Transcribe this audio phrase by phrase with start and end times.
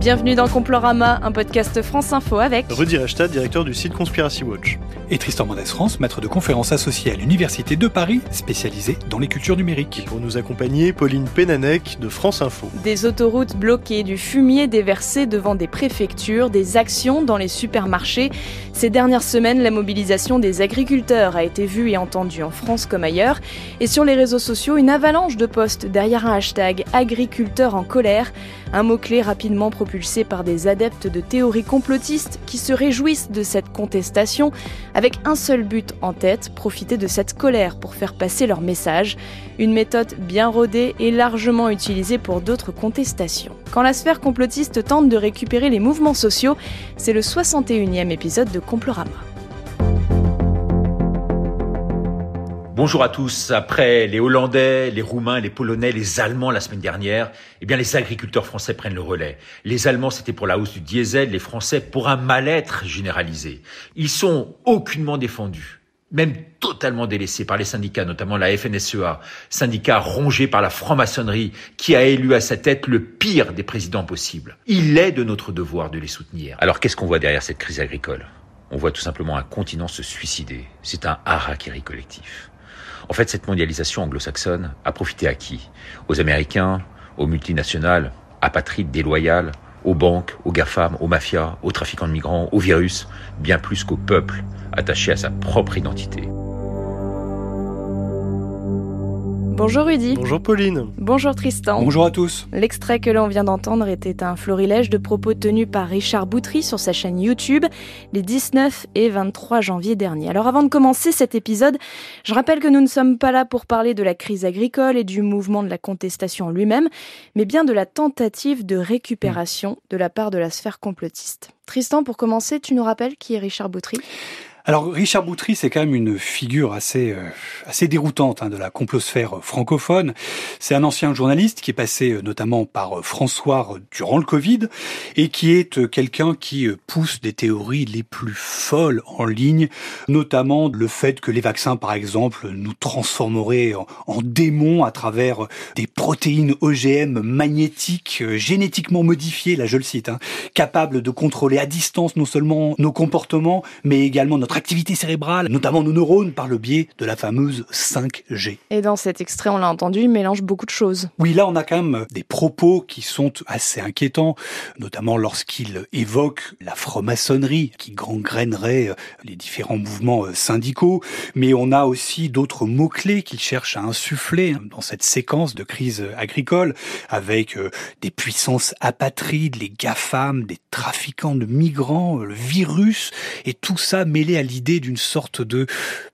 [0.00, 4.78] Bienvenue dans Complorama, un podcast France Info avec Rudy Reichstadt, directeur du site Conspiracy Watch.
[5.10, 9.28] Et Tristan Mendes France, maître de conférences associé à l'Université de Paris, spécialisé dans les
[9.28, 10.04] cultures numériques.
[10.06, 12.70] Pour nous accompagner, Pauline Pénanec de France Info.
[12.82, 18.30] Des autoroutes bloquées, du fumier déversé devant des préfectures, des actions dans les supermarchés.
[18.72, 23.04] Ces dernières semaines, la mobilisation des agriculteurs a été vue et entendue en France comme
[23.04, 23.38] ailleurs.
[23.80, 28.32] Et sur les réseaux sociaux, une avalanche de posts derrière un hashtag agriculteurs en colère,
[28.72, 33.72] un mot-clé rapidement propulsé par des adeptes de théories complotistes qui se réjouissent de cette
[33.72, 34.52] contestation
[34.94, 39.16] avec un seul but en tête, profiter de cette colère pour faire passer leur message.
[39.58, 43.56] Une méthode bien rodée et largement utilisée pour d'autres contestations.
[43.72, 46.56] Quand la sphère complotiste tente de récupérer les mouvements sociaux,
[46.96, 49.29] c'est le 61e épisode de Complorama.
[52.80, 53.50] Bonjour à tous.
[53.50, 57.30] Après les Hollandais, les Roumains, les Polonais, les Allemands la semaine dernière,
[57.60, 59.36] eh bien les agriculteurs français prennent le relais.
[59.66, 63.60] Les Allemands c'était pour la hausse du diesel, les Français pour un mal-être généralisé.
[63.96, 69.20] Ils sont aucunement défendus, même totalement délaissés par les syndicats, notamment la FNSEA,
[69.50, 74.04] syndicat rongé par la franc-maçonnerie qui a élu à sa tête le pire des présidents
[74.04, 74.56] possibles.
[74.66, 76.56] Il est de notre devoir de les soutenir.
[76.60, 78.24] Alors qu'est-ce qu'on voit derrière cette crise agricole?
[78.72, 80.64] On voit tout simplement un continent se suicider.
[80.82, 82.49] C'est un harakiri collectif.
[83.10, 85.68] En fait, cette mondialisation anglo-saxonne a profité à qui?
[86.06, 86.80] Aux Américains,
[87.18, 89.50] aux multinationales, apatrides déloyales,
[89.84, 93.08] aux banques, aux GAFAM, aux mafias, aux trafiquants de migrants, aux virus,
[93.40, 96.28] bien plus qu'au peuple attaché à sa propre identité.
[99.60, 100.14] Bonjour Rudy.
[100.14, 100.86] Bonjour Pauline.
[100.96, 101.82] Bonjour Tristan.
[101.82, 102.48] Bonjour à tous.
[102.50, 106.80] L'extrait que l'on vient d'entendre était un florilège de propos tenus par Richard Boutry sur
[106.80, 107.66] sa chaîne YouTube
[108.14, 110.30] les 19 et 23 janvier dernier.
[110.30, 111.76] Alors avant de commencer cet épisode,
[112.24, 115.04] je rappelle que nous ne sommes pas là pour parler de la crise agricole et
[115.04, 116.88] du mouvement de la contestation lui-même,
[117.34, 121.50] mais bien de la tentative de récupération de la part de la sphère complotiste.
[121.66, 123.98] Tristan, pour commencer, tu nous rappelles qui est Richard Boutry?
[124.66, 127.22] Alors Richard Boutry, c'est quand même une figure assez euh,
[127.66, 130.12] assez déroutante hein, de la complosphère francophone.
[130.58, 134.68] C'est un ancien journaliste qui est passé euh, notamment par euh, François durant le Covid
[135.16, 139.68] et qui est quelqu'un qui pousse des théories les plus folles en ligne,
[140.08, 145.48] notamment le fait que les vaccins, par exemple, nous transformeraient en, en démons à travers
[145.74, 150.18] des protéines OGM magnétiques génétiquement modifiées, là je le cite, hein,
[150.54, 155.82] capables de contrôler à distance non seulement nos comportements, mais également notre activité cérébrale, notamment
[155.82, 158.58] nos neurones, par le biais de la fameuse 5G.
[158.68, 161.08] Et dans cet extrait, on l'a entendu, il mélange beaucoup de choses.
[161.18, 164.34] Oui, là, on a quand même des propos qui sont assez inquiétants,
[164.78, 168.94] notamment lorsqu'il évoque la franc-maçonnerie qui gangrènerait euh,
[169.24, 171.02] les différents mouvements euh, syndicaux,
[171.34, 175.64] mais on a aussi d'autres mots-clés qu'il cherche à insuffler hein, dans cette séquence de
[175.64, 176.74] crise agricole,
[177.08, 177.70] avec euh,
[178.02, 183.10] des puissances apatrides, les GAFAM, des trafiquants de migrants, le virus,
[183.46, 185.66] et tout ça mêlé à l'idée d'une sorte de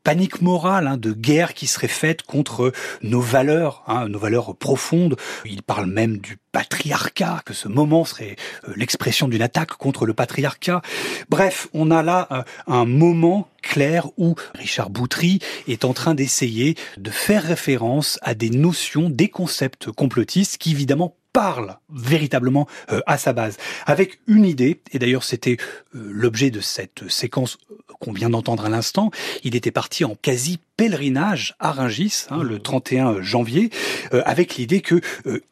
[0.04, 2.72] panique morale, hein, de guerre qui serait faite contre
[3.02, 5.16] nos valeurs, hein, nos valeurs profondes.
[5.44, 8.36] Il parle même du patriarcat, que ce moment serait
[8.68, 10.80] euh, l'expression d'une attaque contre le patriarcat.
[11.28, 16.76] Bref, on a là euh, un moment clair où Richard Boutry est en train d'essayer
[16.96, 23.18] de faire référence à des notions, des concepts complotistes qui évidemment parle véritablement euh, à
[23.18, 25.58] sa base, avec une idée, et d'ailleurs c'était
[25.94, 29.10] euh, l'objet de cette séquence euh, qu'on vient d'entendre à l'instant,
[29.44, 33.68] il était parti en quasi pèlerinage à Rungis hein, le 31 janvier,
[34.12, 35.02] avec l'idée que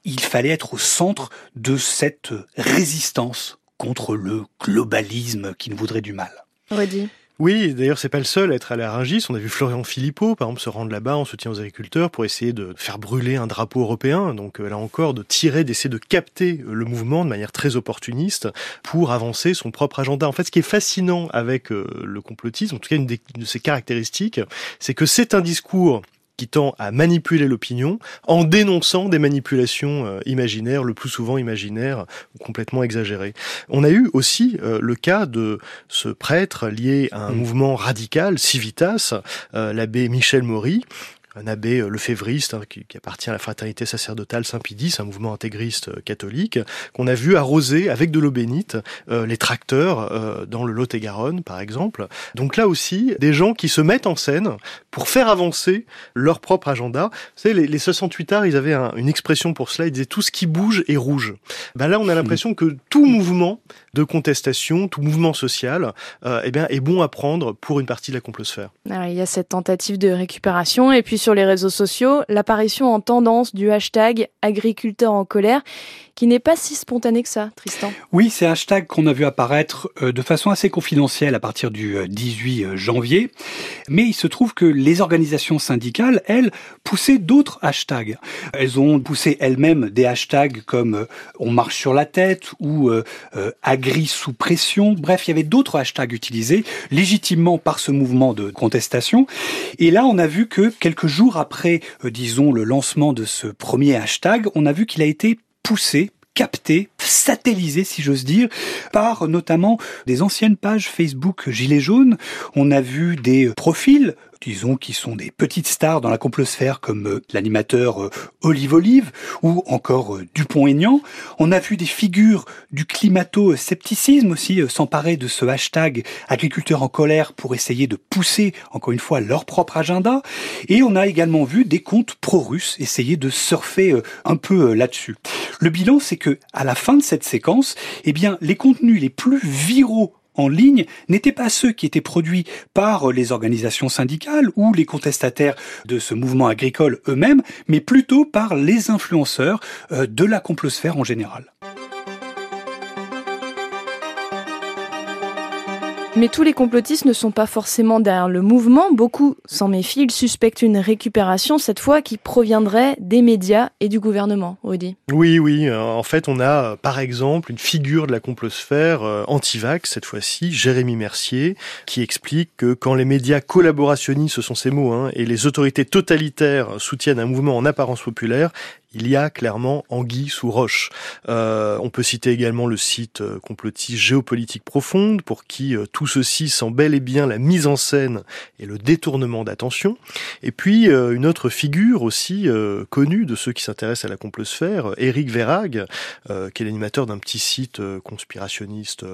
[0.05, 6.15] il fallait être au centre de cette résistance contre le globalisme qui nous voudrait du
[6.15, 6.33] mal.
[7.41, 9.27] Oui, d'ailleurs, c'est pas le seul à être à Rungis.
[9.29, 12.25] On a vu Florian Philippot, par exemple, se rendre là-bas en soutien aux agriculteurs pour
[12.25, 14.35] essayer de faire brûler un drapeau européen.
[14.35, 18.49] Donc là encore, de tirer, d'essayer de capter le mouvement de manière très opportuniste
[18.85, 20.29] pour avancer son propre agenda.
[20.29, 23.45] En fait, ce qui est fascinant avec euh, le complotisme, en tout cas une de
[23.45, 24.41] ses caractéristiques,
[24.79, 26.03] c'est que c'est un discours
[26.37, 32.07] qui tend à manipuler l'opinion en dénonçant des manipulations euh, imaginaires, le plus souvent imaginaires
[32.35, 33.35] ou complètement exagérées.
[33.69, 35.59] On a eu aussi euh, le cas de
[35.89, 37.37] ce prêtre lié à un mmh.
[37.37, 39.15] mouvement radical, Civitas,
[39.55, 40.85] euh, l'abbé Michel Maury,
[41.37, 45.33] un abbé euh, lefévriste hein, qui, qui, appartient à la fraternité sacerdotale Saint-Pidis, un mouvement
[45.33, 46.59] intégriste euh, catholique,
[46.93, 48.77] qu'on a vu arroser avec de l'eau bénite
[49.11, 52.09] euh, les tracteurs euh, dans le Lot-et-Garonne, par exemple.
[52.35, 54.57] Donc là aussi, des gens qui se mettent en scène
[54.91, 57.11] pour faire avancer leur propre agenda.
[57.13, 60.07] Vous savez, les, les 68 arts, ils avaient un, une expression pour cela, ils disaient
[60.07, 61.35] tout ce qui bouge est rouge.
[61.75, 63.61] Ben là, on a l'impression que tout mouvement
[63.95, 65.93] de contestation, tout mouvement social,
[66.25, 68.71] euh, eh bien, est bon à prendre pour une partie de la complosphère.
[68.91, 72.93] Alors, il y a cette tentative de récupération et puis sur les réseaux sociaux l'apparition
[72.93, 75.63] en tendance du hashtag agriculteur en colère
[76.15, 77.93] qui n'est pas si spontané que ça, Tristan.
[78.13, 81.71] Oui, c'est un hashtag qu'on a vu apparaître euh, de façon assez confidentielle à partir
[81.71, 83.31] du 18 euh, euh, janvier,
[83.89, 86.53] mais il se trouve que les organisations syndicales, elles,
[86.85, 88.17] poussaient d'autres hashtags.
[88.53, 91.07] Elles ont poussé elles-mêmes des hashtags comme
[91.39, 92.91] on marche sur la tête ou
[93.63, 94.93] agri sous pression.
[94.93, 99.27] Bref, il y avait d'autres hashtags utilisés légitimement par ce mouvement de contestation.
[99.79, 103.95] Et là, on a vu que quelques jours après, disons, le lancement de ce premier
[103.95, 108.49] hashtag, on a vu qu'il a été poussé capté, satellisé si j'ose dire,
[108.93, 112.19] par notamment des anciennes pages Facebook Gilets jaunes.
[112.57, 117.07] On a vu des profils disons, qui sont des petites stars dans la complosphère comme
[117.07, 118.11] euh, l'animateur euh,
[118.43, 119.11] Olive Olive
[119.43, 121.01] ou encore euh, Dupont-Aignan.
[121.39, 127.33] On a vu des figures du climato-scepticisme aussi s'emparer de ce hashtag agriculteurs en colère
[127.33, 130.23] pour essayer de pousser, encore une fois, leur propre agenda.
[130.69, 133.95] Et on a également vu des comptes pro-russes essayer de surfer
[134.25, 135.17] un peu là-dessus.
[135.61, 137.75] Le bilan, c'est que à la fin de cette séquence,
[138.05, 142.45] eh bien, les contenus les plus viraux en ligne n'étaient pas ceux qui étaient produits
[142.73, 148.55] par les organisations syndicales ou les contestataires de ce mouvement agricole eux-mêmes, mais plutôt par
[148.55, 149.61] les influenceurs
[149.93, 151.53] euh, de la complosphère en général.
[156.17, 158.93] Mais tous les complotistes ne sont pas forcément derrière le mouvement.
[158.93, 160.03] Beaucoup s'en méfient.
[160.03, 164.95] Ils suspectent une récupération, cette fois, qui proviendrait des médias et du gouvernement, Rudy.
[165.13, 165.67] Oui, oui.
[165.67, 169.91] Euh, en fait, on a, euh, par exemple, une figure de la complosphère euh, anti-vax,
[169.91, 174.93] cette fois-ci, Jérémy Mercier, qui explique que quand les médias collaborationnistes, ce sont ces mots,
[174.93, 178.53] hein, et les autorités totalitaires soutiennent un mouvement en apparence populaire,
[178.95, 180.91] il y a clairement anguille sous roche.
[181.29, 186.07] Euh, on peut citer également le site euh, complotiste Géopolitique Profonde, pour qui euh, tout
[186.07, 188.23] ceci sent bel et bien la mise en scène
[188.59, 189.97] et le détournement d'attention.
[190.43, 192.49] Et puis une autre figure aussi
[192.91, 195.87] connue de ceux qui s'intéressent à la complosphère, Eric Verrag,
[196.27, 199.05] qui est l'animateur d'un petit site conspirationniste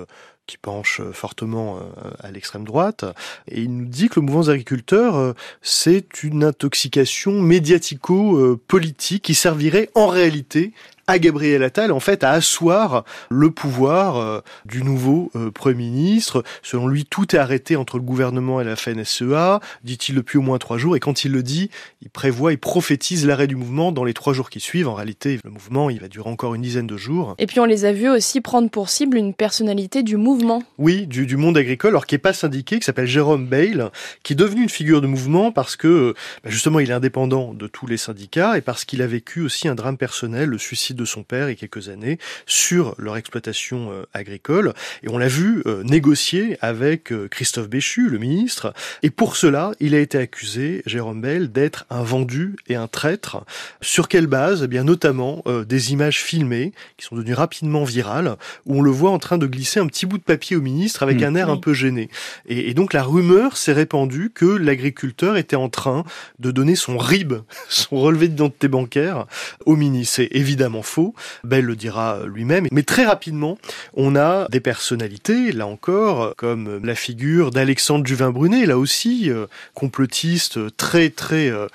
[0.50, 3.04] qui penche euh, fortement euh, à l'extrême droite.
[3.46, 5.32] Et il nous dit que le mouvement des agriculteurs, euh,
[5.62, 10.72] c'est une intoxication médiatico-politique qui servirait en réalité
[11.10, 16.44] à Gabriel Attal, en fait, à asseoir le pouvoir euh, du nouveau euh, Premier ministre.
[16.62, 20.58] Selon lui, tout est arrêté entre le gouvernement et la FNSEA, dit-il depuis au moins
[20.58, 20.94] trois jours.
[20.94, 21.68] Et quand il le dit,
[22.00, 24.86] il prévoit, il prophétise l'arrêt du mouvement dans les trois jours qui suivent.
[24.86, 27.34] En réalité, le mouvement, il va durer encore une dizaine de jours.
[27.38, 30.62] Et puis on les a vus aussi prendre pour cible une personnalité du mouvement.
[30.78, 33.90] Oui, du, du monde agricole, alors qui n'est pas syndiqué, qui s'appelle Jérôme Bale,
[34.22, 36.14] qui est devenu une figure de mouvement parce que,
[36.44, 39.66] bah, justement, il est indépendant de tous les syndicats et parce qu'il a vécu aussi
[39.66, 43.16] un drame personnel, le suicide de son père il y a quelques années sur leur
[43.16, 44.74] exploitation euh, agricole.
[45.02, 48.72] Et on l'a vu euh, négocier avec euh, Christophe Béchu, le ministre.
[49.02, 53.44] Et pour cela, il a été accusé, Jérôme Bell, d'être un vendu et un traître.
[53.80, 54.62] Sur quelle base?
[54.64, 58.36] Eh bien, notamment des images filmées qui sont devenues rapidement virales,
[58.66, 61.02] où on le voit en train de glisser un petit bout de papier au ministre
[61.02, 61.24] avec mmh.
[61.24, 62.10] un air un peu gêné.
[62.46, 66.04] Et, et donc la rumeur s'est répandue que l'agriculteur était en train
[66.38, 67.34] de donner son RIB,
[67.68, 69.26] son relevé d'identité bancaire,
[69.64, 70.16] au ministre.
[70.16, 71.14] C'est évidemment faux.
[71.44, 72.66] Bell le dira lui-même.
[72.72, 73.58] Mais très rapidement,
[73.94, 80.76] on a des personnalités, là encore, comme la figure d'Alexandre Juvin-Brunet, là aussi, euh, complotiste
[80.76, 81.66] très très euh,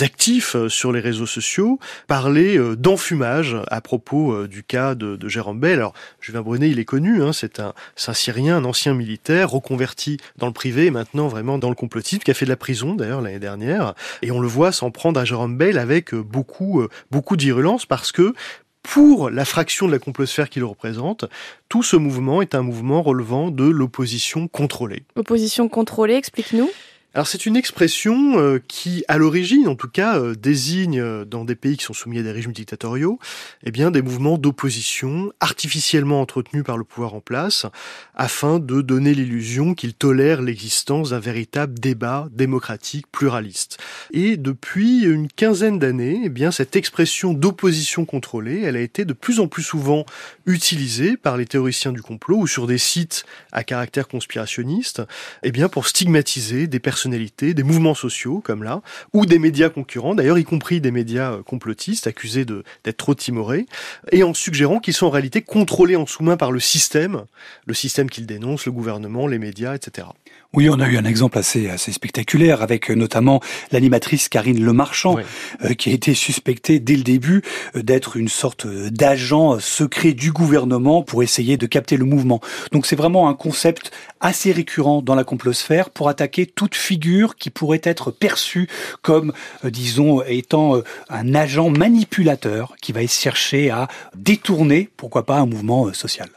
[0.00, 5.78] actif euh, sur les réseaux sociaux, parler d'enfumage à propos du cas de, Jérôme Bell.
[5.78, 7.74] Alors, Juvin Brunet, il est connu, hein, c'est un,
[8.06, 12.22] un Syrien, un ancien militaire, reconverti dans le privé et maintenant vraiment dans le complotisme,
[12.22, 13.94] qui a fait de la prison d'ailleurs l'année dernière.
[14.22, 18.34] Et on le voit s'en prendre à Jérôme Bell avec beaucoup, beaucoup d'irrulence parce que
[18.82, 21.26] pour la fraction de la complosphère qu'il représente,
[21.68, 25.04] tout ce mouvement est un mouvement relevant de l'opposition contrôlée.
[25.16, 26.70] Opposition contrôlée, explique-nous.
[27.12, 31.44] Alors c'est une expression euh, qui, à l'origine, en tout cas, euh, désigne euh, dans
[31.44, 33.18] des pays qui sont soumis à des régimes dictatoriaux,
[33.64, 37.66] eh bien des mouvements d'opposition artificiellement entretenus par le pouvoir en place,
[38.14, 43.78] afin de donner l'illusion qu'ils tolèrent l'existence d'un véritable débat démocratique pluraliste.
[44.12, 49.14] Et depuis une quinzaine d'années, eh bien cette expression d'opposition contrôlée, elle a été de
[49.14, 50.06] plus en plus souvent
[50.46, 55.02] utilisée par les théoriciens du complot ou sur des sites à caractère conspirationniste,
[55.42, 60.14] eh bien pour stigmatiser des personnes des mouvements sociaux comme là, ou des médias concurrents,
[60.14, 63.66] d'ailleurs y compris des médias euh, complotistes accusés d'être trop timorés,
[64.12, 67.24] et en suggérant qu'ils sont en réalité contrôlés en sous-main par le système,
[67.66, 70.08] le système qu'ils dénoncent, le gouvernement, les médias, etc.
[70.52, 73.40] Oui, on a eu un exemple assez, assez spectaculaire avec euh, notamment
[73.70, 75.16] l'animatrice Karine Lemarchand,
[75.64, 77.42] euh, qui a été suspectée dès le début
[77.76, 82.40] euh, d'être une sorte d'agent secret du gouvernement pour essayer de capter le mouvement.
[82.72, 87.50] Donc c'est vraiment un concept assez récurrent dans la complosphère pour attaquer toute figure qui
[87.50, 88.68] pourrait être perçue
[89.02, 95.92] comme, disons, étant un agent manipulateur qui va chercher à détourner, pourquoi pas, un mouvement
[95.94, 96.28] social.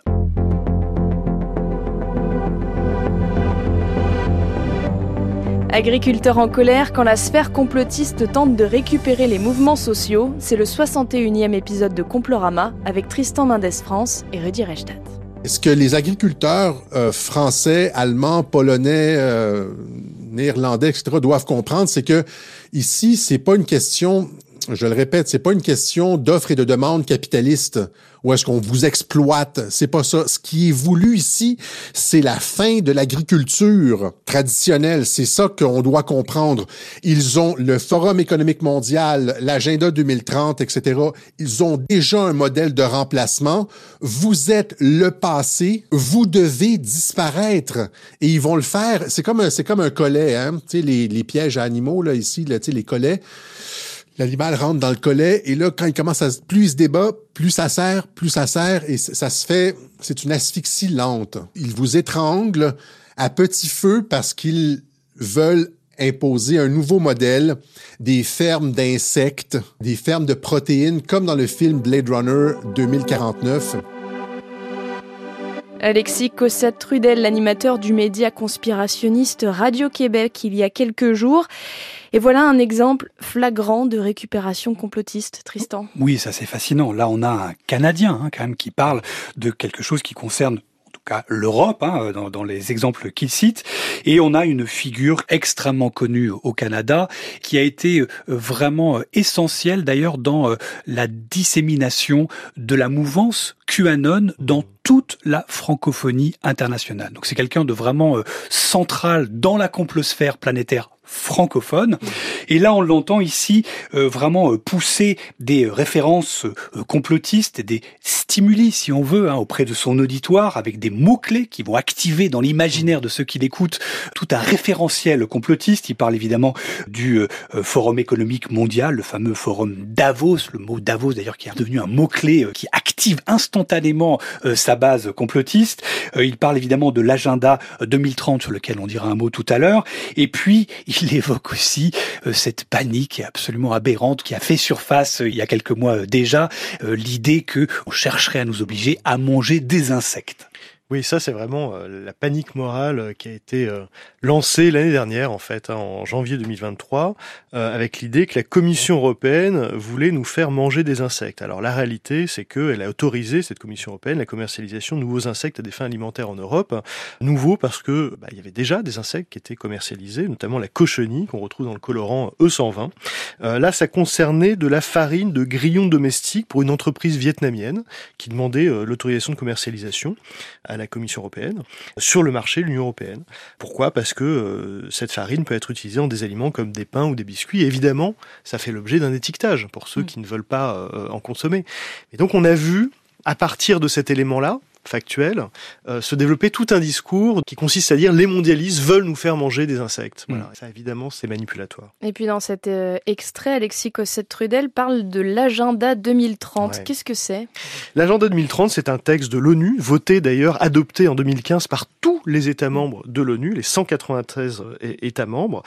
[5.76, 10.66] Agriculteurs en colère quand la sphère complotiste tente de récupérer les mouvements sociaux, c'est le
[10.66, 15.02] 61e épisode de Complorama avec Tristan Mendes France et Rudy Reichstadt.
[15.44, 19.72] Ce que les agriculteurs euh, français, allemands, polonais, euh,
[20.20, 21.18] néerlandais, etc.
[21.20, 22.24] doivent comprendre, c'est que
[22.72, 24.30] ici, c'est pas une question
[24.72, 27.82] je le répète, c'est pas une question d'offre et de demande capitaliste
[28.24, 29.62] ou est-ce qu'on vous exploite.
[29.70, 30.28] C'est pas ça.
[30.28, 31.58] Ce qui est voulu ici,
[31.94, 35.06] c'est la fin de l'agriculture traditionnelle.
[35.06, 36.66] C'est ça qu'on doit comprendre.
[37.04, 41.00] Ils ont le Forum économique mondial, l'agenda 2030, etc.
[41.40, 43.68] Ils ont déjà un modèle de remplacement.
[44.00, 45.84] Vous êtes le passé.
[45.92, 47.90] Vous devez disparaître.
[48.22, 49.04] Et ils vont le faire.
[49.10, 50.60] C'est comme c'est comme un collet, hein.
[50.70, 53.22] Tu sais, les, les pièges à animaux, là, ici, là, tu sais, les collets.
[54.18, 57.12] L'animal rentre dans le collet et là, quand il commence à plus il se débat,
[57.34, 61.38] plus ça serre, plus ça serre et ça se fait, c'est une asphyxie lente.
[61.56, 62.76] Ils vous étranglent
[63.18, 64.84] à petit feu parce qu'ils
[65.16, 67.56] veulent imposer un nouveau modèle
[68.00, 73.78] des fermes d'insectes, des fermes de protéines, comme dans le film Blade Runner 2049.
[75.84, 81.46] Alexis Cossette-Trudel, l'animateur du média conspirationniste Radio-Québec il y a quelques jours.
[82.14, 85.88] Et voilà un exemple flagrant de récupération complotiste, Tristan.
[86.00, 86.94] Oui, ça c'est fascinant.
[86.94, 89.02] Là, on a un Canadien hein, quand même qui parle
[89.36, 90.62] de quelque chose qui concerne
[91.06, 93.64] cas l'Europe, hein, dans, dans, les exemples qu'il cite.
[94.06, 97.08] Et on a une figure extrêmement connue au Canada
[97.42, 100.56] qui a été euh, vraiment euh, essentielle d'ailleurs dans euh,
[100.88, 107.14] la dissémination de la mouvance QAnon dans toute la francophonie internationale.
[107.14, 108.18] Donc c'est quelqu'un de vraiment
[108.50, 111.98] central dans la complosphère planétaire francophone.
[112.48, 118.72] Et là, on l'entend ici euh, vraiment euh, pousser des références euh, complotistes, des stimuli,
[118.72, 122.42] si on veut, hein, auprès de son auditoire, avec des mots-clés qui vont activer dans
[122.42, 123.80] l'imaginaire de ceux qui l'écoutent
[124.16, 125.90] tout un référentiel complotiste.
[125.90, 126.54] Il parle évidemment
[126.88, 127.28] du
[127.62, 131.86] Forum économique mondial, le fameux Forum Davos, le mot Davos d'ailleurs qui est devenu un
[131.86, 134.20] mot-clé qui active instantanément
[134.56, 135.84] sa base complotiste.
[136.16, 139.84] il parle évidemment de l'agenda 2030 sur lequel on dira un mot tout à l'heure.
[140.16, 140.68] Et puis,
[141.02, 141.92] évoque aussi
[142.28, 145.98] euh, cette panique absolument aberrante qui a fait surface euh, il y a quelques mois
[145.98, 146.50] euh, déjà,
[146.82, 150.48] l'idée que on chercherait à nous obliger à manger des insectes.
[150.94, 153.86] Oui, ça c'est vraiment euh, la panique morale euh, qui a été euh,
[154.22, 157.16] lancée l'année dernière, en fait, hein, en janvier 2023,
[157.52, 161.42] avec l'idée que la Commission européenne voulait nous faire manger des insectes.
[161.42, 165.60] Alors la réalité, c'est qu'elle a autorisé, cette Commission européenne, la commercialisation de nouveaux insectes
[165.60, 166.76] à des fins alimentaires en Europe.
[167.22, 170.68] Nouveaux parce que bah, il y avait déjà des insectes qui étaient commercialisés, notamment la
[170.68, 172.90] cochenille qu'on retrouve dans le colorant E120.
[173.40, 177.84] là, ça concernait de la farine de grillons domestiques pour une entreprise vietnamienne
[178.18, 180.16] qui demandait l'autorisation de commercialisation
[180.64, 181.64] à la Commission européenne
[181.98, 183.24] sur le marché de l'Union européenne.
[183.58, 183.92] Pourquoi?
[183.92, 187.16] Parce que euh, cette farine peut être utilisée en des aliments comme des pains ou
[187.16, 187.62] des biscuits.
[187.62, 190.06] évidemment, ça fait l'objet d'un étiquetage pour ceux mm.
[190.06, 191.66] qui ne veulent pas euh, en consommer.
[192.12, 192.92] Et donc on a vu,
[193.24, 195.46] à partir de cet élément-là, factuel,
[195.88, 199.38] euh, se développer tout un discours qui consiste à dire les mondialistes veulent nous faire
[199.38, 200.26] manger des insectes.
[200.28, 200.46] Voilà.
[200.46, 200.56] Mm.
[200.56, 201.94] Ça, évidemment, c'est manipulatoire.
[202.02, 206.84] Et puis dans cet euh, extrait, Alexis Cossette-Trudel parle de l'agenda 2030.
[206.84, 207.48] Qu'est-ce que c'est?
[207.96, 212.50] L'agenda 2030, c'est un texte de l'ONU, voté d'ailleurs, adopté en 2015 par tous les
[212.50, 215.64] États membres de l'ONU, les 193 euh, États membres.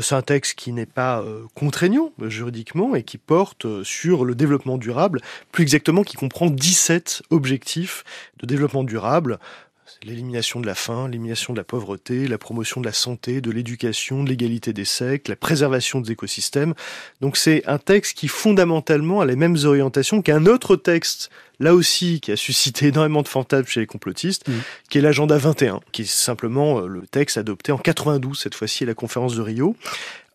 [0.00, 5.20] c'est un texte qui n'est pas contraignant juridiquement et qui porte sur le développement durable,
[5.52, 8.04] plus exactement qui comprend 17 objectifs
[8.40, 9.38] de développement durable,
[10.02, 14.22] l'élimination de la faim, l'élimination de la pauvreté, la promotion de la santé, de l'éducation,
[14.22, 16.74] de l'égalité des sexes, la préservation des écosystèmes.
[17.20, 22.20] Donc c'est un texte qui fondamentalement a les mêmes orientations qu'un autre texte, là aussi,
[22.20, 24.52] qui a suscité énormément de fantasmes chez les complotistes, mmh.
[24.90, 28.84] qui est l'agenda 21, qui est simplement euh, le texte adopté en 92, cette fois-ci
[28.84, 29.76] à la conférence de Rio,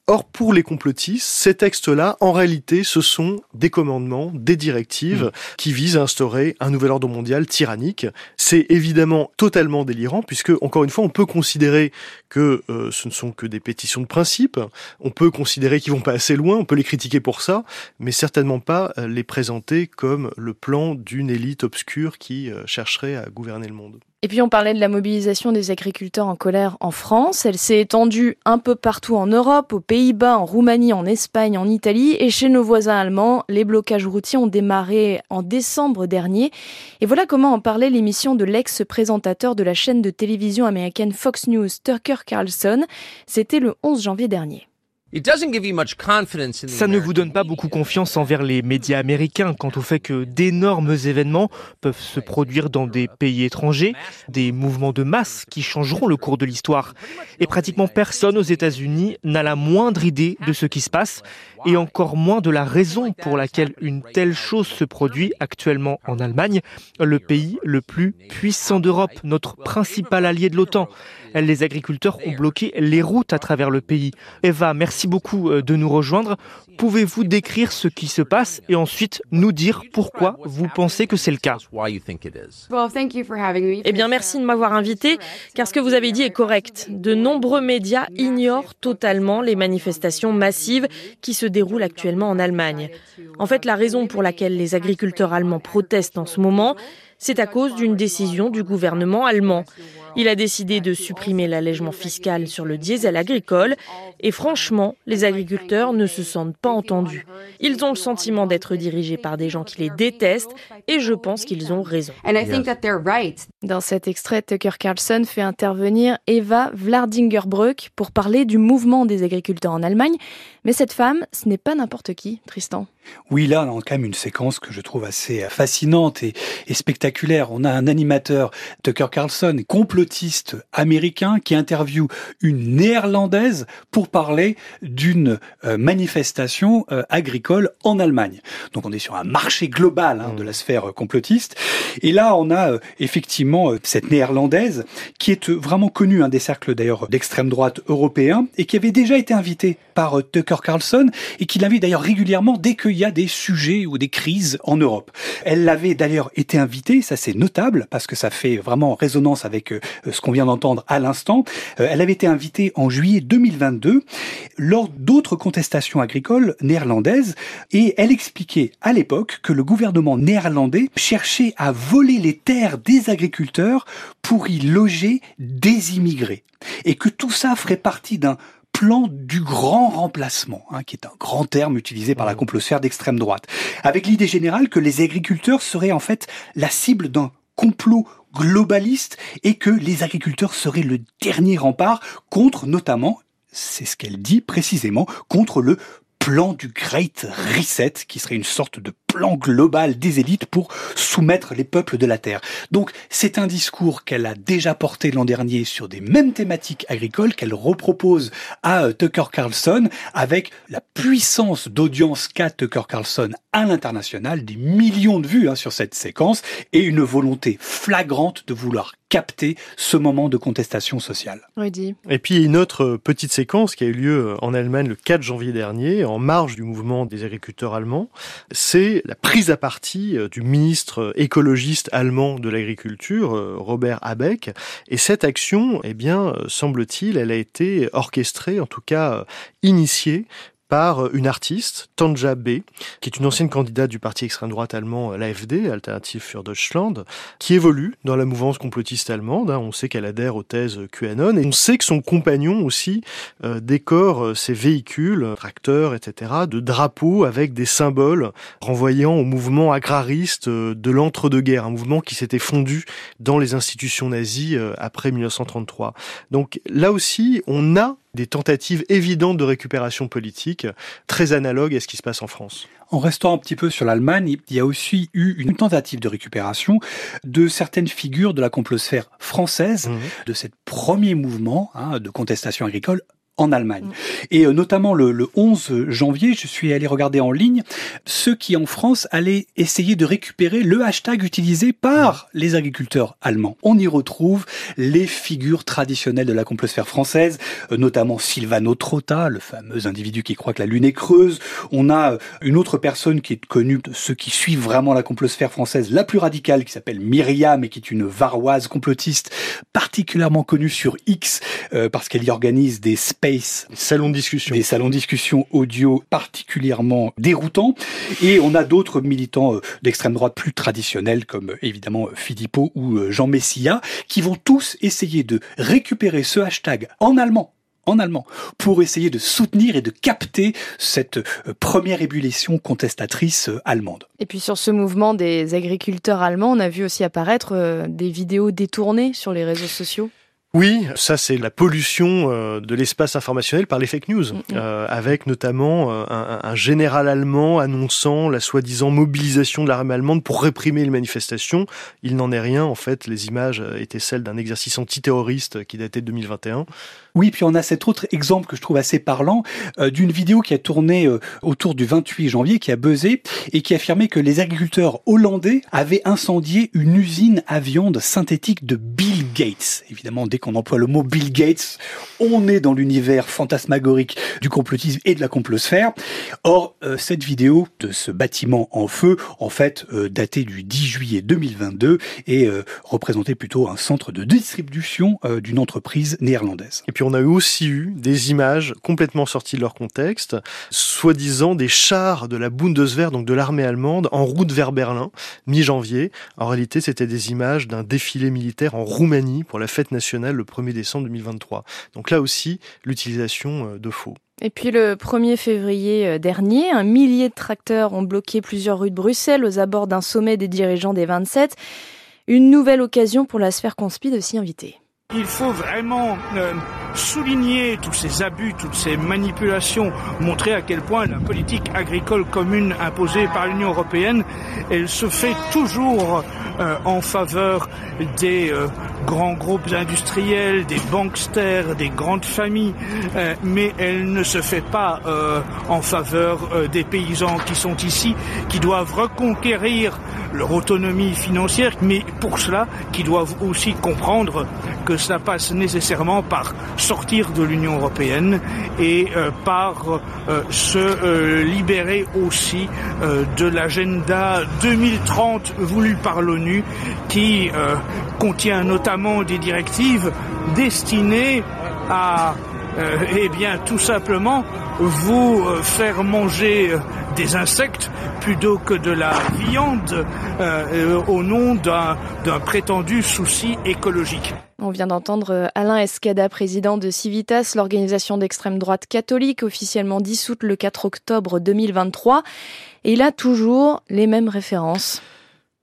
[0.10, 5.56] Or, pour les complotistes, ces textes-là, en réalité, ce sont des commandements, des directives mmh.
[5.58, 8.08] qui visent à instaurer un nouvel ordre mondial tyrannique.
[8.36, 11.92] C'est évidemment totalement délirant, puisque, encore une fois, on peut considérer
[12.28, 14.60] que euh, ce ne sont que des pétitions de principe.
[15.00, 17.64] On peut considérer qu'ils vont pas assez loin, on peut les critiquer pour ça,
[18.00, 23.16] mais certainement pas euh, les présenter comme le plan d'une élite obscure qui euh, chercherait
[23.16, 24.00] à gouverner le monde.
[24.22, 27.46] Et puis on parlait de la mobilisation des agriculteurs en colère en France.
[27.46, 31.70] Elle s'est étendue un peu partout en Europe, aux Pays-Bas, en Roumanie, en Espagne, en
[31.70, 33.46] Italie et chez nos voisins allemands.
[33.48, 36.52] Les blocages routiers ont démarré en décembre dernier.
[37.00, 41.48] Et voilà comment en parlait l'émission de l'ex-présentateur de la chaîne de télévision américaine Fox
[41.48, 42.86] News, Tucker Carlson.
[43.26, 44.69] C'était le 11 janvier dernier.
[46.68, 50.24] Ça ne vous donne pas beaucoup confiance envers les médias américains quant au fait que
[50.24, 51.50] d'énormes événements
[51.82, 53.96] peuvent se produire dans des pays étrangers,
[54.28, 56.94] des mouvements de masse qui changeront le cours de l'histoire.
[57.40, 61.24] Et pratiquement personne aux États-Unis n'a la moindre idée de ce qui se passe
[61.66, 66.20] et encore moins de la raison pour laquelle une telle chose se produit actuellement en
[66.20, 66.62] Allemagne,
[67.00, 70.88] le pays le plus puissant d'Europe, notre principal allié de l'OTAN.
[71.36, 74.12] Les agriculteurs ont bloqué les routes à travers le pays.
[74.44, 76.38] Eva, merci beaucoup euh, de nous rejoindre.
[76.78, 81.32] Pouvez-vous décrire ce qui se passe et ensuite nous dire pourquoi vous pensez que c'est
[81.32, 81.58] le cas?
[83.84, 85.18] Eh bien, merci de m'avoir invité,
[85.56, 86.88] car ce que vous avez dit est correct.
[86.90, 90.88] De nombreux médias ignorent totalement les manifestations massives
[91.22, 92.90] qui se déroulent actuellement en Allemagne.
[93.40, 96.76] En fait, la raison pour laquelle les agriculteurs allemands protestent en ce moment,
[97.20, 99.66] c'est à cause d'une décision du gouvernement allemand.
[100.16, 103.76] Il a décidé de supprimer l'allègement fiscal sur le diesel agricole
[104.20, 107.26] et franchement, les agriculteurs ne se sentent pas entendus.
[107.60, 110.56] Ils ont le sentiment d'être dirigés par des gens qui les détestent
[110.88, 112.14] et je pense qu'ils ont raison.
[113.62, 119.74] Dans cet extrait, Tucker Carlson fait intervenir Eva Vlardingerbroek pour parler du mouvement des agriculteurs
[119.74, 120.16] en Allemagne.
[120.64, 122.88] Mais cette femme, ce n'est pas n'importe qui, Tristan.
[123.32, 126.34] Oui, là, on a quand même une séquence que je trouve assez fascinante et,
[126.68, 127.52] et spectaculaire.
[127.52, 128.52] On a un animateur,
[128.84, 132.08] Tucker Carlson, complotiste américain, qui interviewe
[132.42, 138.42] une néerlandaise pour parler d'une euh, manifestation euh, agricole en Allemagne.
[138.74, 141.56] Donc on est sur un marché global hein, de la sphère euh, complotiste.
[142.02, 143.49] Et là, on a effectivement
[143.84, 144.86] cette néerlandaise
[145.18, 149.18] qui est vraiment connue hein, des cercles d'ailleurs d'extrême droite européens et qui avait déjà
[149.18, 151.08] été invitée par Tucker Carlson
[151.40, 154.78] et qui l'invite d'ailleurs régulièrement dès qu'il y a des sujets ou des crises en
[154.78, 155.12] Europe.
[155.46, 159.74] Elle l'avait d'ailleurs été invitée, ça c'est notable parce que ça fait vraiment résonance avec
[160.10, 161.44] ce qu'on vient d'entendre à l'instant.
[161.78, 164.04] Elle avait été invitée en juillet 2022
[164.58, 167.36] lors d'autres contestations agricoles néerlandaises
[167.72, 173.10] et elle expliquait à l'époque que le gouvernement néerlandais cherchait à voler les terres des
[173.10, 173.39] agriculteurs
[174.22, 176.44] pour y loger des immigrés.
[176.86, 178.38] Et que tout ça ferait partie d'un
[178.72, 183.20] plan du grand remplacement, hein, qui est un grand terme utilisé par la complosphère d'extrême
[183.20, 183.46] droite,
[183.84, 189.56] avec l'idée générale que les agriculteurs seraient en fait la cible d'un complot globaliste et
[189.56, 192.00] que les agriculteurs seraient le dernier rempart
[192.30, 193.20] contre notamment
[193.52, 195.78] c'est ce qu'elle dit précisément, contre le
[196.20, 197.26] plan du Great
[197.56, 202.06] Reset, qui serait une sorte de plan global des élites pour soumettre les peuples de
[202.06, 202.42] la Terre.
[202.72, 207.36] Donc c'est un discours qu'elle a déjà porté l'an dernier sur des mêmes thématiques agricoles
[207.36, 208.32] qu'elle repropose
[208.64, 215.20] à euh, Tucker Carlson avec la puissance d'audience qu'a Tucker Carlson à l'international, des millions
[215.20, 220.30] de vues hein, sur cette séquence et une volonté flagrante de vouloir capter ce moment
[220.30, 221.42] de contestation sociale.
[222.10, 225.52] Et puis une autre petite séquence qui a eu lieu en Allemagne le 4 janvier
[225.52, 228.10] dernier, en marge du mouvement des agriculteurs allemands,
[228.52, 234.52] c'est la prise à partie euh, du ministre écologiste allemand de l'agriculture, euh, Robert Habeck.
[234.88, 239.26] Et cette action, eh bien, euh, semble-t-il, elle a été orchestrée, en tout cas
[239.64, 240.26] initiée
[240.70, 242.60] par une artiste, Tanja B.,
[243.02, 247.06] qui est une ancienne candidate du parti extrême droite allemand, l'AFD, Alternative für Deutschland,
[247.40, 249.50] qui évolue dans la mouvance complotiste allemande.
[249.50, 249.58] Hein.
[249.58, 253.02] On sait qu'elle adhère aux thèses QAnon et on sait que son compagnon aussi
[253.44, 259.74] euh, décore euh, ses véhicules, tracteurs, etc., de drapeaux avec des symboles renvoyant au mouvement
[259.74, 262.86] agrariste euh, de l'entre-deux-guerres, un mouvement qui s'était fondu
[263.20, 265.94] dans les institutions nazies après 1933.
[266.30, 270.68] Donc là aussi, on a des tentatives évidentes de récupération politique,
[271.08, 272.68] très analogues à ce qui se passe en France.
[272.92, 276.08] En restant un petit peu sur l'Allemagne, il y a aussi eu une tentative de
[276.08, 276.80] récupération
[277.24, 279.98] de certaines figures de la complosphère française, mmh.
[280.26, 283.02] de ce premier mouvement hein, de contestation agricole
[283.42, 283.86] en Allemagne.
[283.86, 283.92] Mm.
[284.32, 287.64] Et euh, notamment le, le, 11 janvier, je suis allé regarder en ligne
[288.06, 293.58] ceux qui en France allaient essayer de récupérer le hashtag utilisé par les agriculteurs allemands.
[293.64, 294.46] On y retrouve
[294.78, 297.38] les figures traditionnelles de la complosphère française,
[297.72, 301.40] euh, notamment Silvano Trotta, le fameux individu qui croit que la lune est creuse.
[301.72, 305.04] On a euh, une autre personne qui est connue de ceux qui suivent vraiment la
[305.04, 309.32] complosphère française la plus radicale, qui s'appelle Myriam et qui est une varoise complotiste
[309.74, 311.40] particulièrement connue sur X
[311.92, 313.42] parce qu'elle y organise des space des
[313.76, 317.76] salons de discussion, des salons de discussion audio particulièrement déroutants.
[318.22, 322.72] Et on a d'autres militants euh, d'extrême droite plus traditionnels, comme euh, évidemment euh, Philippot
[322.76, 327.54] ou Jean Messia, qui vont tous essayer de récupérer ce hashtag en allemand
[327.86, 328.28] en allemand
[328.60, 331.20] pour essayer de soutenir et de capter cette
[331.60, 334.04] première ébullition contestatrice allemande.
[334.20, 338.52] Et puis sur ce mouvement des agriculteurs allemands, on a vu aussi apparaître des vidéos
[338.52, 340.12] détournées sur les réseaux sociaux.
[340.56, 344.26] Oui, ça c'est la pollution euh, de l'espace informationnel par les fake news.
[344.54, 350.24] Euh, avec notamment euh, un, un, général allemand annonçant la soi-disant mobilisation de l'armée allemande
[350.24, 351.68] pour réprimer les manifestations.
[352.02, 356.02] Il n'en est rien, en fait, les images étaient celles d'un exercice antiterroriste qui datait
[356.02, 356.66] de 2021.
[357.14, 359.44] Oui, puis on a cet autre exemple que je trouve assez parlant
[359.92, 361.10] d'une vidéo qui a tourné
[361.42, 366.02] autour du 28 janvier, qui a buzzé et qui affirmait que les agriculteurs hollandais avaient
[366.06, 369.09] incendié une usine à viande synthétique de Bill
[369.40, 369.86] Gates.
[369.90, 371.78] Évidemment, qu'on emploie le mot Bill Gates,
[372.20, 375.94] on est dans l'univers fantasmagorique du complotisme et de la complosphère.
[376.44, 380.88] Or, euh, cette vidéo de ce bâtiment en feu, en fait, euh, datée du 10
[380.88, 386.84] juillet 2022, et euh, représentait plutôt un centre de distribution d'une entreprise néerlandaise.
[386.90, 390.36] Et puis on a aussi eu des images complètement sorties de leur contexte,
[390.70, 395.12] soi-disant des chars de la Bundeswehr, donc de l'armée allemande, en route vers Berlin,
[395.48, 396.12] mi-janvier.
[396.38, 400.44] En réalité, c'était des images d'un défilé militaire en Roumanie pour la fête nationale le
[400.44, 401.64] 1er décembre 2023.
[401.94, 404.16] Donc là aussi, l'utilisation euh, de faux.
[404.42, 408.90] Et puis le 1er février euh, dernier, un millier de tracteurs ont bloqué plusieurs rues
[408.90, 411.56] de Bruxelles aux abords d'un sommet des dirigeants des 27.
[412.28, 414.78] Une nouvelle occasion pour la sphère conspi de s'y inviter.
[415.16, 416.54] Il faut vraiment euh,
[416.94, 422.76] souligner tous ces abus, toutes ces manipulations, montrer à quel point la politique agricole commune
[422.80, 424.24] imposée par l'Union européenne,
[424.70, 426.24] elle se fait toujours
[426.60, 427.68] euh, en faveur
[428.20, 428.68] des euh,
[429.06, 432.74] grands groupes industriels, des banksters, des grandes familles,
[433.44, 435.00] mais elle ne se fait pas
[435.68, 436.40] en faveur
[436.72, 438.16] des paysans qui sont ici,
[438.50, 440.00] qui doivent reconquérir
[440.34, 444.46] leur autonomie financière, mais pour cela, qui doivent aussi comprendre
[444.86, 448.40] que cela passe nécessairement par sortir de l'Union européenne
[448.80, 452.68] et euh, par euh, se euh, libérer aussi
[453.38, 456.64] de l'agenda 2030 voulu par l'ONU
[457.08, 457.50] qui
[458.20, 460.12] contient notamment des directives
[460.56, 461.44] destinées
[461.90, 462.36] à
[463.14, 464.44] eh bien tout simplement
[464.80, 466.72] vous faire manger
[467.16, 469.14] des insectes plutôt que de la
[469.50, 470.06] viande
[471.08, 474.34] au nom d'un prétendu souci écologique.
[474.62, 480.44] On vient d'entendre euh, Alain Escada, président de Civitas, l'organisation d'extrême droite catholique officiellement dissoute
[480.44, 482.24] le 4 octobre 2023.
[482.84, 485.02] Et il a toujours les mêmes références.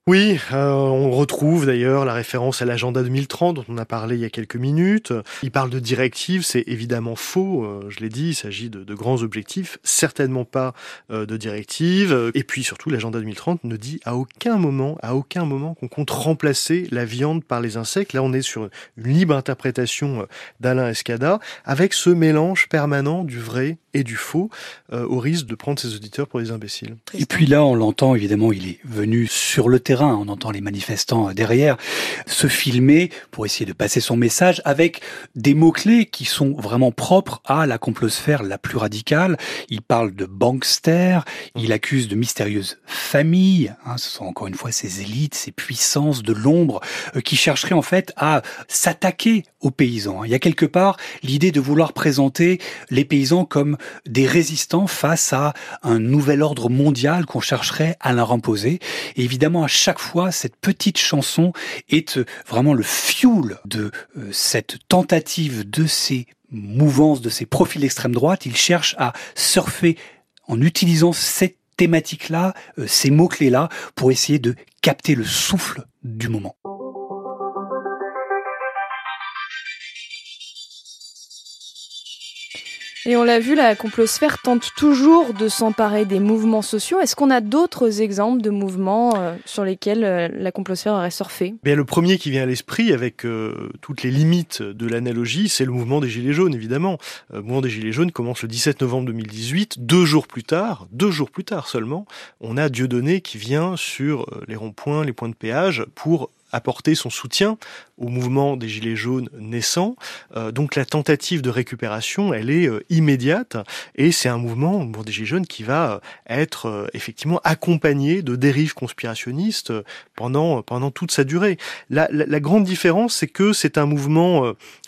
[0.09, 4.21] Oui, euh, on retrouve d'ailleurs la référence à l'agenda 2030 dont on a parlé il
[4.21, 5.13] y a quelques minutes.
[5.43, 9.23] Il parle de directives, c'est évidemment faux, euh, je l'ai dit, il s'agit de, grands
[9.23, 10.75] objectifs, certainement pas
[11.11, 12.31] euh, de directives.
[12.35, 16.11] Et puis surtout, l'agenda 2030 ne dit à aucun moment, à aucun moment qu'on compte
[16.11, 18.13] remplacer la viande par les insectes.
[18.13, 20.29] Là, on est sur une libre interprétation
[20.61, 24.51] d'Alain Escada, avec ce mélange permanent du vrai et du faux,
[24.93, 26.97] au risque de prendre ses auditeurs pour des imbéciles.
[27.15, 30.61] Et puis là, on l'entend, évidemment, il est venu sur le terrain on entend les
[30.61, 31.77] manifestants derrière,
[32.27, 35.01] se filmer pour essayer de passer son message avec
[35.35, 39.37] des mots-clés qui sont vraiment propres à la complosphère la plus radicale.
[39.69, 41.21] Il parle de bankster,
[41.55, 46.23] il accuse de mystérieuses familles, hein, ce sont encore une fois ces élites, ces puissances
[46.23, 46.81] de l'ombre
[47.15, 50.25] euh, qui chercheraient en fait à s'attaquer aux paysans.
[50.25, 55.33] Il y a quelque part l'idée de vouloir présenter les paysans comme des résistants face
[55.33, 58.81] à un nouvel ordre mondial qu'on chercherait à leur imposer.
[59.17, 61.53] Et évidemment, à chaque fois, cette petite chanson
[61.89, 67.81] est euh, vraiment le fuel de euh, cette tentative de ces mouvances, de ces profils
[67.81, 68.47] d'extrême droite.
[68.47, 69.97] Ils cherchent à surfer
[70.49, 76.57] en utilisant cette thématique-là, euh, ces mots-clés-là, pour essayer de capter le souffle du moment.
[83.09, 86.99] Et on l'a vu, la complosphère tente toujours de s'emparer des mouvements sociaux.
[86.99, 91.55] Est-ce qu'on a d'autres exemples de mouvements euh, sur lesquels euh, la complosphère aurait surfé?
[91.63, 95.65] Bien, Le premier qui vient à l'esprit, avec euh, toutes les limites de l'analogie, c'est
[95.65, 96.99] le mouvement des Gilets jaunes, évidemment.
[97.33, 99.87] le mouvement des Gilets jaunes commence le 17 novembre 2018.
[99.87, 102.07] Deux jours plus tard, deux jours plus tard seulement,
[102.41, 107.11] on a Dieudonné qui vient sur les ronds-points, les points de péage, pour apporter son
[107.11, 107.59] soutien
[107.99, 109.97] au mouvement des Gilets jaunes naissant.
[110.37, 113.57] Euh, donc la tentative de récupération, elle est euh, immédiate
[113.95, 118.23] et c'est un mouvement, le mouvement des Gilets jaunes, qui va euh, être effectivement accompagné
[118.23, 119.73] de dérives conspirationnistes
[120.15, 121.59] pendant, pendant toute sa durée.
[121.91, 124.43] La, la, la grande différence, c'est que c'est un mouvement,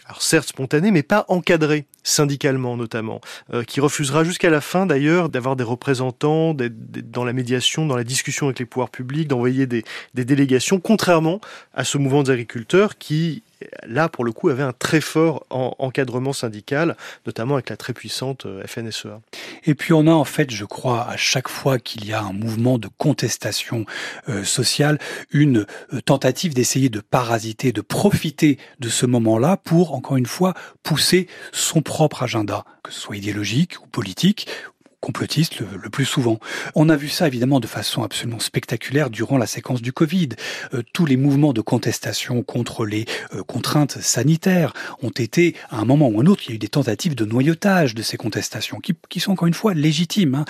[0.07, 3.21] alors certes spontané, mais pas encadré syndicalement notamment,
[3.67, 8.05] qui refusera jusqu'à la fin d'ailleurs d'avoir des représentants, d'être dans la médiation, dans la
[8.05, 11.41] discussion avec les pouvoirs publics, d'envoyer des, des délégations, contrairement
[11.75, 13.43] à ce mouvement des agriculteurs qui,
[13.87, 18.47] là, pour le coup, avait un très fort encadrement syndical, notamment avec la très puissante
[18.47, 19.21] euh, FNSEA.
[19.65, 22.33] Et puis on a en fait, je crois, à chaque fois qu'il y a un
[22.33, 23.85] mouvement de contestation
[24.29, 24.99] euh, sociale,
[25.31, 30.55] une euh, tentative d'essayer de parasiter, de profiter de ce moment-là pour, encore une fois,
[30.83, 34.49] pousser son propre agenda, que ce soit idéologique ou politique,
[35.01, 36.39] complotiste le, plus souvent.
[36.75, 40.31] On a vu ça évidemment de façon absolument spectaculaire durant la séquence du Covid.
[40.75, 45.85] Euh, tous les mouvements de contestation contre les euh, contraintes sanitaires ont été, à un
[45.85, 48.81] moment ou un autre, il y a eu des tentatives de noyautage de ces contestations,
[48.81, 50.35] qui, qui sont encore une fois légitimes.
[50.35, 50.45] Hein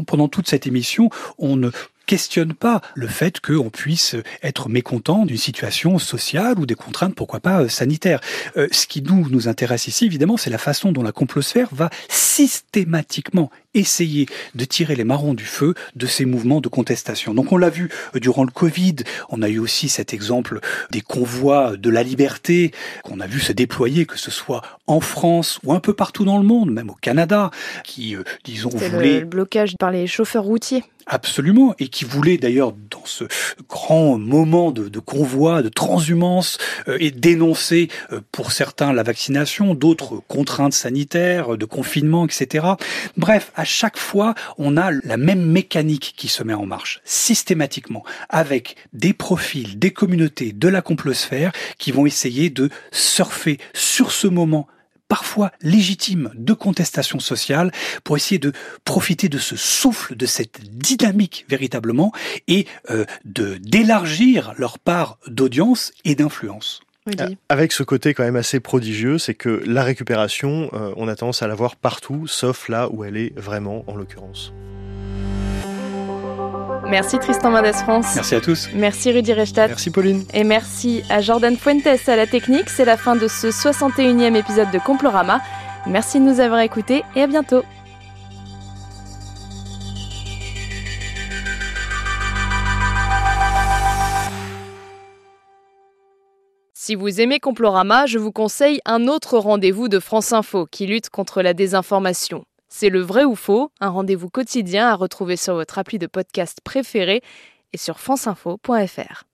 [0.00, 1.70] pendant toute cette émission, on ne
[2.06, 7.40] questionne pas le fait qu'on puisse être mécontent d'une situation sociale ou des contraintes, pourquoi
[7.40, 8.20] pas, euh, sanitaires.
[8.56, 11.90] Euh, ce qui nous, nous intéresse ici, évidemment, c'est la façon dont la complosphère va
[12.08, 17.32] systématiquement essayer de tirer les marrons du feu de ces mouvements de contestation.
[17.32, 18.96] Donc on l'a vu euh, durant le Covid,
[19.30, 20.60] on a eu aussi cet exemple
[20.90, 25.58] des convois de la liberté qu'on a vu se déployer, que ce soit en France
[25.64, 27.50] ou un peu partout dans le monde, même au Canada,
[27.84, 29.20] qui, disons, voulaient...
[29.20, 30.84] le blocage par les chauffeurs routiers.
[31.06, 33.24] Absolument, et qui voulait d'ailleurs dans ce
[33.68, 40.22] grand moment de, convoi, de transhumance, euh, et dénoncer euh, pour certains la vaccination, d'autres
[40.28, 42.66] contraintes sanitaires, de confinement, etc.
[43.16, 48.04] Bref, à chaque fois, on a la même mécanique qui se met en marche, systématiquement,
[48.28, 54.26] avec des profils, des communautés de la complosphère qui vont essayer de surfer sur ce
[54.26, 54.66] moment
[55.12, 57.70] parfois légitime de contestation sociale
[58.02, 58.54] pour essayer de
[58.86, 62.12] profiter de ce souffle, de cette dynamique véritablement
[62.48, 66.80] et euh, de d'élargir leur part d'audience et d'influence.
[67.50, 71.42] Avec ce côté quand même assez prodigieux, c'est que la récupération, euh, on a tendance
[71.42, 74.54] à la voir partout, sauf là où elle est vraiment, en l'occurrence.
[76.92, 78.14] Merci Tristan Mendes France.
[78.16, 78.68] Merci à tous.
[78.74, 79.68] Merci Rudy Rechtat.
[79.68, 80.26] Merci Pauline.
[80.34, 82.68] Et merci à Jordan Fuentes à la technique.
[82.68, 85.40] C'est la fin de ce 61e épisode de Complorama.
[85.86, 87.62] Merci de nous avoir écoutés et à bientôt.
[96.74, 101.08] Si vous aimez Complorama, je vous conseille un autre rendez-vous de France Info qui lutte
[101.08, 102.44] contre la désinformation.
[102.74, 106.62] C'est le vrai ou faux, un rendez-vous quotidien à retrouver sur votre appli de podcast
[106.64, 107.20] préféré
[107.74, 109.24] et sur franceinfo.fr.